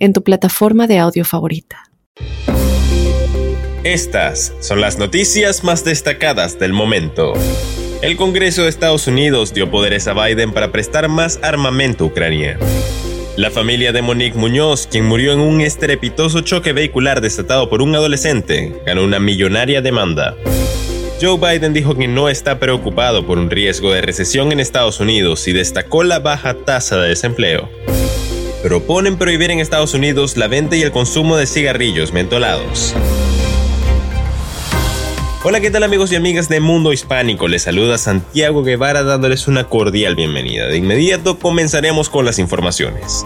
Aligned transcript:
en 0.00 0.12
tu 0.12 0.24
plataforma 0.24 0.86
de 0.86 0.98
audio 0.98 1.24
favorita. 1.24 1.84
Estas 3.84 4.52
son 4.60 4.80
las 4.80 4.98
noticias 4.98 5.62
más 5.62 5.84
destacadas 5.84 6.58
del 6.58 6.72
momento. 6.72 7.34
El 8.02 8.16
Congreso 8.16 8.62
de 8.62 8.70
Estados 8.70 9.06
Unidos 9.06 9.54
dio 9.54 9.70
poderes 9.70 10.08
a 10.08 10.14
Biden 10.14 10.52
para 10.52 10.72
prestar 10.72 11.08
más 11.08 11.38
armamento 11.42 12.04
a 12.04 12.06
Ucrania. 12.08 12.58
La 13.36 13.50
familia 13.50 13.92
de 13.92 14.02
Monique 14.02 14.36
Muñoz, 14.36 14.86
quien 14.86 15.06
murió 15.06 15.32
en 15.32 15.40
un 15.40 15.60
estrepitoso 15.60 16.40
choque 16.40 16.72
vehicular 16.72 17.20
desatado 17.20 17.70
por 17.70 17.80
un 17.80 17.94
adolescente, 17.94 18.82
ganó 18.84 19.04
una 19.04 19.18
millonaria 19.18 19.80
demanda. 19.80 20.34
Joe 21.20 21.38
Biden 21.38 21.72
dijo 21.72 21.94
que 21.94 22.08
no 22.08 22.28
está 22.28 22.58
preocupado 22.58 23.26
por 23.26 23.38
un 23.38 23.50
riesgo 23.50 23.92
de 23.92 24.00
recesión 24.00 24.52
en 24.52 24.60
Estados 24.60 25.00
Unidos 25.00 25.46
y 25.48 25.52
destacó 25.52 26.02
la 26.02 26.18
baja 26.18 26.54
tasa 26.54 26.98
de 26.98 27.08
desempleo 27.08 27.68
proponen 28.62 29.16
prohibir 29.16 29.50
en 29.50 29.60
Estados 29.60 29.94
Unidos 29.94 30.36
la 30.36 30.46
venta 30.46 30.76
y 30.76 30.82
el 30.82 30.92
consumo 30.92 31.36
de 31.36 31.46
cigarrillos 31.46 32.12
mentolados. 32.12 32.94
Hola, 35.42 35.60
¿qué 35.60 35.70
tal 35.70 35.82
amigos 35.82 36.12
y 36.12 36.16
amigas 36.16 36.50
de 36.50 36.60
Mundo 36.60 36.92
Hispánico? 36.92 37.48
Les 37.48 37.62
saluda 37.62 37.96
Santiago 37.96 38.62
Guevara 38.62 39.02
dándoles 39.02 39.48
una 39.48 39.64
cordial 39.64 40.14
bienvenida. 40.14 40.66
De 40.66 40.76
inmediato 40.76 41.38
comenzaremos 41.38 42.10
con 42.10 42.26
las 42.26 42.38
informaciones. 42.38 43.24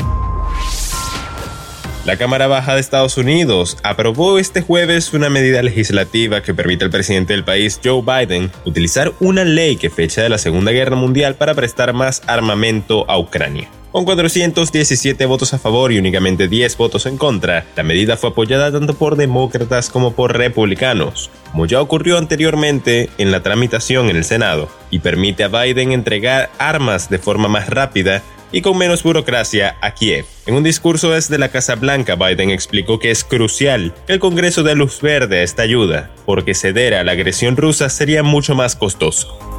La 2.05 2.17
Cámara 2.17 2.47
Baja 2.47 2.75
de 2.75 2.81
Estados 2.81 3.17
Unidos 3.17 3.79
aprobó 3.83 4.39
este 4.39 4.61
jueves 4.61 5.13
una 5.15 5.31
medida 5.31 5.63
legislativa 5.63 6.43
que 6.43 6.55
permite 6.55 6.85
al 6.85 6.91
presidente 6.91 7.33
del 7.33 7.45
país, 7.45 7.81
Joe 7.83 8.03
Biden, 8.03 8.53
utilizar 8.65 9.13
una 9.21 9.43
ley 9.43 9.77
que 9.77 9.91
fecha 9.91 10.23
de 10.23 10.29
la 10.29 10.39
Segunda 10.39 10.71
Guerra 10.71 10.97
Mundial 10.97 11.35
para 11.35 11.55
prestar 11.55 11.95
más 11.95 12.23
armamento 12.27 13.11
a 13.11 13.19
Ucrania. 13.19 13.69
Con 13.95 14.05
417 14.07 15.25
votos 15.25 15.55
a 15.55 15.59
favor 15.61 15.93
y 15.93 15.99
únicamente 15.99 16.49
10 16.49 16.77
votos 16.79 17.07
en 17.07 17.17
contra, 17.17 17.65
la 17.77 17.85
medida 17.85 18.17
fue 18.17 18.31
apoyada 18.31 18.73
tanto 18.73 18.95
por 18.95 19.15
demócratas 19.15 19.89
como 19.89 20.15
por 20.15 20.37
republicanos, 20.37 21.31
como 21.53 21.67
ya 21.67 21.81
ocurrió 21.81 22.19
anteriormente 22.19 23.09
en 23.19 23.31
la 23.31 23.45
tramitación 23.45 24.11
en 24.11 24.17
el 24.17 24.25
Senado, 24.25 24.69
y 24.91 24.99
permite 24.99 25.45
a 25.45 25.49
Biden 25.49 25.93
entregar 25.93 26.51
armas 26.59 27.09
de 27.09 27.21
forma 27.21 27.47
más 27.47 27.71
rápida 27.71 28.21
y 28.51 28.63
con 28.63 28.77
menos 28.77 29.05
burocracia 29.05 29.77
a 29.81 29.93
Kiev. 29.95 30.27
En 30.47 30.57
un 30.57 30.65
discurso 30.65 31.13
desde 31.13 31.39
la 31.39 31.51
Casa 31.51 31.77
Blanca, 31.77 32.17
Biden 32.17 32.51
explicó 32.51 32.99
que 32.99 33.13
es 33.13 33.23
crucial 33.23 33.95
que 34.09 34.15
el 34.15 34.19
Congreso 34.19 34.65
dé 34.65 34.75
luz 34.75 35.03
verde 35.03 35.39
a 35.39 35.43
esta 35.45 35.63
ayuda, 35.63 36.11
porque 36.27 36.55
ceder 36.55 36.95
a 36.95 37.05
la 37.05 37.13
agresión 37.13 37.57
rusa 37.57 37.89
sería 37.91 38.25
mucho 38.25 38.57
más 38.57 38.75
costoso. 38.75 39.54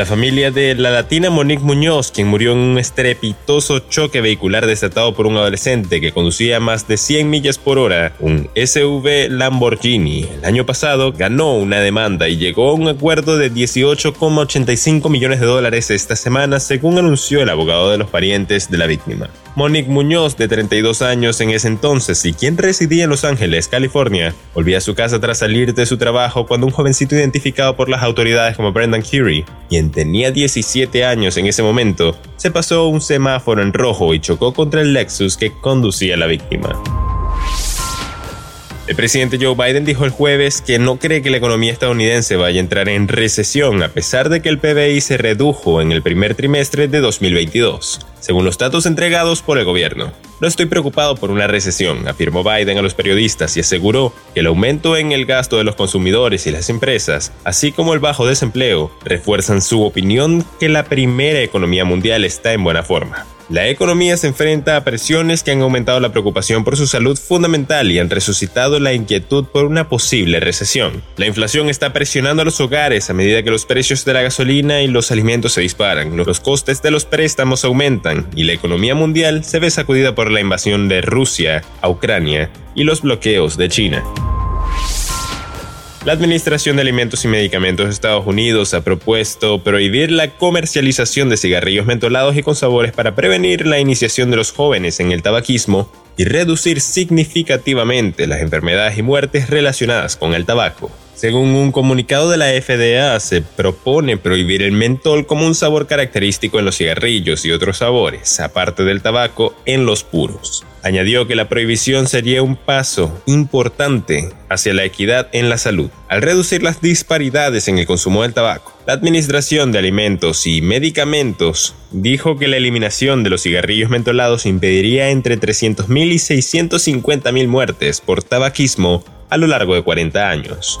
La 0.00 0.06
familia 0.06 0.50
de 0.50 0.74
la 0.76 0.90
latina 0.90 1.28
Monique 1.28 1.62
Muñoz, 1.62 2.10
quien 2.10 2.26
murió 2.26 2.52
en 2.52 2.58
un 2.58 2.78
estrepitoso 2.78 3.80
choque 3.80 4.22
vehicular 4.22 4.64
desatado 4.64 5.12
por 5.12 5.26
un 5.26 5.36
adolescente 5.36 6.00
que 6.00 6.10
conducía 6.10 6.58
más 6.58 6.88
de 6.88 6.96
100 6.96 7.28
millas 7.28 7.58
por 7.58 7.76
hora, 7.76 8.14
un 8.18 8.48
SUV 8.56 9.28
Lamborghini, 9.28 10.22
el 10.22 10.44
año 10.46 10.64
pasado 10.64 11.12
ganó 11.12 11.52
una 11.52 11.80
demanda 11.80 12.30
y 12.30 12.38
llegó 12.38 12.70
a 12.70 12.72
un 12.72 12.88
acuerdo 12.88 13.36
de 13.36 13.52
18,85 13.52 15.10
millones 15.10 15.38
de 15.38 15.44
dólares 15.44 15.90
esta 15.90 16.16
semana, 16.16 16.60
según 16.60 16.96
anunció 16.96 17.42
el 17.42 17.50
abogado 17.50 17.90
de 17.90 17.98
los 17.98 18.08
parientes 18.08 18.70
de 18.70 18.78
la 18.78 18.86
víctima. 18.86 19.28
Monique 19.56 19.90
Muñoz, 19.90 20.36
de 20.36 20.48
32 20.48 21.02
años 21.02 21.40
en 21.40 21.50
ese 21.50 21.68
entonces 21.68 22.24
y 22.24 22.32
quien 22.32 22.56
residía 22.56 23.04
en 23.04 23.10
Los 23.10 23.24
Ángeles, 23.24 23.68
California, 23.68 24.32
volvía 24.54 24.78
a 24.78 24.80
su 24.80 24.94
casa 24.94 25.20
tras 25.20 25.38
salir 25.38 25.74
de 25.74 25.86
su 25.86 25.98
trabajo 25.98 26.46
cuando 26.46 26.66
un 26.66 26.72
jovencito 26.72 27.16
identificado 27.16 27.76
por 27.76 27.88
las 27.88 28.02
autoridades 28.02 28.56
como 28.56 28.72
Brendan 28.72 29.02
Curie, 29.02 29.44
quien 29.68 29.89
tenía 29.90 30.30
17 30.30 31.04
años 31.04 31.36
en 31.36 31.46
ese 31.46 31.62
momento, 31.62 32.16
se 32.36 32.50
pasó 32.50 32.88
un 32.88 33.00
semáforo 33.00 33.62
en 33.62 33.72
rojo 33.72 34.14
y 34.14 34.20
chocó 34.20 34.54
contra 34.54 34.80
el 34.80 34.92
Lexus 34.92 35.36
que 35.36 35.52
conducía 35.52 36.14
a 36.14 36.18
la 36.18 36.26
víctima. 36.26 36.80
El 38.86 38.96
presidente 38.96 39.38
Joe 39.40 39.54
Biden 39.54 39.84
dijo 39.84 40.04
el 40.04 40.10
jueves 40.10 40.62
que 40.62 40.80
no 40.80 40.96
cree 40.96 41.22
que 41.22 41.30
la 41.30 41.36
economía 41.36 41.72
estadounidense 41.72 42.34
vaya 42.34 42.58
a 42.58 42.60
entrar 42.60 42.88
en 42.88 43.06
recesión 43.06 43.82
a 43.84 43.88
pesar 43.88 44.30
de 44.30 44.42
que 44.42 44.48
el 44.48 44.58
PBI 44.58 45.00
se 45.00 45.16
redujo 45.16 45.80
en 45.80 45.92
el 45.92 46.02
primer 46.02 46.34
trimestre 46.34 46.88
de 46.88 46.98
2022, 46.98 48.00
según 48.18 48.44
los 48.44 48.58
datos 48.58 48.86
entregados 48.86 49.42
por 49.42 49.58
el 49.58 49.64
gobierno. 49.64 50.12
No 50.40 50.48
estoy 50.48 50.66
preocupado 50.66 51.16
por 51.16 51.30
una 51.30 51.46
recesión, 51.46 52.08
afirmó 52.08 52.42
Biden 52.42 52.78
a 52.78 52.82
los 52.82 52.94
periodistas 52.94 53.54
y 53.58 53.60
aseguró 53.60 54.14
que 54.32 54.40
el 54.40 54.46
aumento 54.46 54.96
en 54.96 55.12
el 55.12 55.26
gasto 55.26 55.58
de 55.58 55.64
los 55.64 55.74
consumidores 55.74 56.46
y 56.46 56.50
las 56.50 56.70
empresas, 56.70 57.32
así 57.44 57.72
como 57.72 57.92
el 57.92 58.00
bajo 58.00 58.26
desempleo, 58.26 58.90
refuerzan 59.04 59.60
su 59.60 59.82
opinión 59.82 60.42
que 60.58 60.70
la 60.70 60.84
primera 60.84 61.42
economía 61.42 61.84
mundial 61.84 62.24
está 62.24 62.54
en 62.54 62.64
buena 62.64 62.82
forma. 62.82 63.26
La 63.50 63.68
economía 63.68 64.16
se 64.16 64.28
enfrenta 64.28 64.76
a 64.76 64.84
presiones 64.84 65.42
que 65.42 65.50
han 65.50 65.60
aumentado 65.60 65.98
la 65.98 66.12
preocupación 66.12 66.62
por 66.62 66.76
su 66.76 66.86
salud 66.86 67.18
fundamental 67.18 67.90
y 67.90 67.98
han 67.98 68.08
resucitado 68.08 68.78
la 68.78 68.92
inquietud 68.92 69.44
por 69.44 69.64
una 69.64 69.88
posible 69.88 70.38
recesión. 70.38 71.02
La 71.16 71.26
inflación 71.26 71.68
está 71.68 71.92
presionando 71.92 72.42
a 72.42 72.44
los 72.44 72.60
hogares 72.60 73.10
a 73.10 73.12
medida 73.12 73.42
que 73.42 73.50
los 73.50 73.66
precios 73.66 74.04
de 74.04 74.12
la 74.12 74.22
gasolina 74.22 74.82
y 74.82 74.86
los 74.86 75.10
alimentos 75.10 75.54
se 75.54 75.62
disparan, 75.62 76.16
los 76.16 76.38
costes 76.38 76.80
de 76.80 76.92
los 76.92 77.06
préstamos 77.06 77.64
aumentan 77.64 78.28
y 78.36 78.44
la 78.44 78.52
economía 78.52 78.94
mundial 78.94 79.42
se 79.42 79.58
ve 79.58 79.68
sacudida 79.68 80.14
por 80.14 80.30
la 80.30 80.40
invasión 80.40 80.88
de 80.88 81.00
Rusia 81.00 81.64
a 81.80 81.88
Ucrania 81.88 82.50
y 82.76 82.84
los 82.84 83.02
bloqueos 83.02 83.56
de 83.56 83.68
China. 83.68 84.04
La 86.06 86.14
Administración 86.14 86.76
de 86.76 86.82
Alimentos 86.82 87.26
y 87.26 87.28
Medicamentos 87.28 87.84
de 87.84 87.92
Estados 87.92 88.26
Unidos 88.26 88.72
ha 88.72 88.82
propuesto 88.82 89.62
prohibir 89.62 90.10
la 90.10 90.30
comercialización 90.30 91.28
de 91.28 91.36
cigarrillos 91.36 91.84
mentolados 91.84 92.34
y 92.38 92.42
con 92.42 92.56
sabores 92.56 92.92
para 92.92 93.14
prevenir 93.14 93.66
la 93.66 93.80
iniciación 93.80 94.30
de 94.30 94.38
los 94.38 94.50
jóvenes 94.50 94.98
en 95.00 95.12
el 95.12 95.22
tabaquismo 95.22 95.92
y 96.16 96.24
reducir 96.24 96.80
significativamente 96.80 98.26
las 98.26 98.40
enfermedades 98.40 98.96
y 98.96 99.02
muertes 99.02 99.50
relacionadas 99.50 100.16
con 100.16 100.32
el 100.32 100.46
tabaco. 100.46 100.90
Según 101.14 101.50
un 101.50 101.70
comunicado 101.70 102.30
de 102.30 102.38
la 102.38 102.46
FDA, 102.46 103.20
se 103.20 103.42
propone 103.42 104.16
prohibir 104.16 104.62
el 104.62 104.72
mentol 104.72 105.26
como 105.26 105.46
un 105.46 105.54
sabor 105.54 105.86
característico 105.86 106.58
en 106.58 106.64
los 106.64 106.78
cigarrillos 106.78 107.44
y 107.44 107.52
otros 107.52 107.76
sabores, 107.76 108.40
aparte 108.40 108.84
del 108.84 109.02
tabaco, 109.02 109.54
en 109.66 109.84
los 109.84 110.02
puros. 110.02 110.64
Añadió 110.82 111.26
que 111.26 111.34
la 111.34 111.48
prohibición 111.48 112.06
sería 112.06 112.42
un 112.42 112.56
paso 112.56 113.22
importante 113.26 114.30
hacia 114.48 114.72
la 114.72 114.84
equidad 114.84 115.28
en 115.32 115.50
la 115.50 115.58
salud, 115.58 115.90
al 116.08 116.22
reducir 116.22 116.62
las 116.62 116.80
disparidades 116.80 117.68
en 117.68 117.78
el 117.78 117.86
consumo 117.86 118.22
del 118.22 118.32
tabaco. 118.32 118.72
La 118.86 118.94
Administración 118.94 119.72
de 119.72 119.78
Alimentos 119.78 120.46
y 120.46 120.62
Medicamentos 120.62 121.74
dijo 121.90 122.38
que 122.38 122.48
la 122.48 122.56
eliminación 122.56 123.22
de 123.22 123.30
los 123.30 123.42
cigarrillos 123.42 123.90
mentolados 123.90 124.46
impediría 124.46 125.10
entre 125.10 125.38
300.000 125.38 126.12
y 126.12 126.16
650.000 126.16 127.46
muertes 127.46 128.00
por 128.00 128.22
tabaquismo 128.22 129.04
a 129.28 129.36
lo 129.36 129.46
largo 129.46 129.74
de 129.74 129.82
40 129.82 130.30
años. 130.30 130.80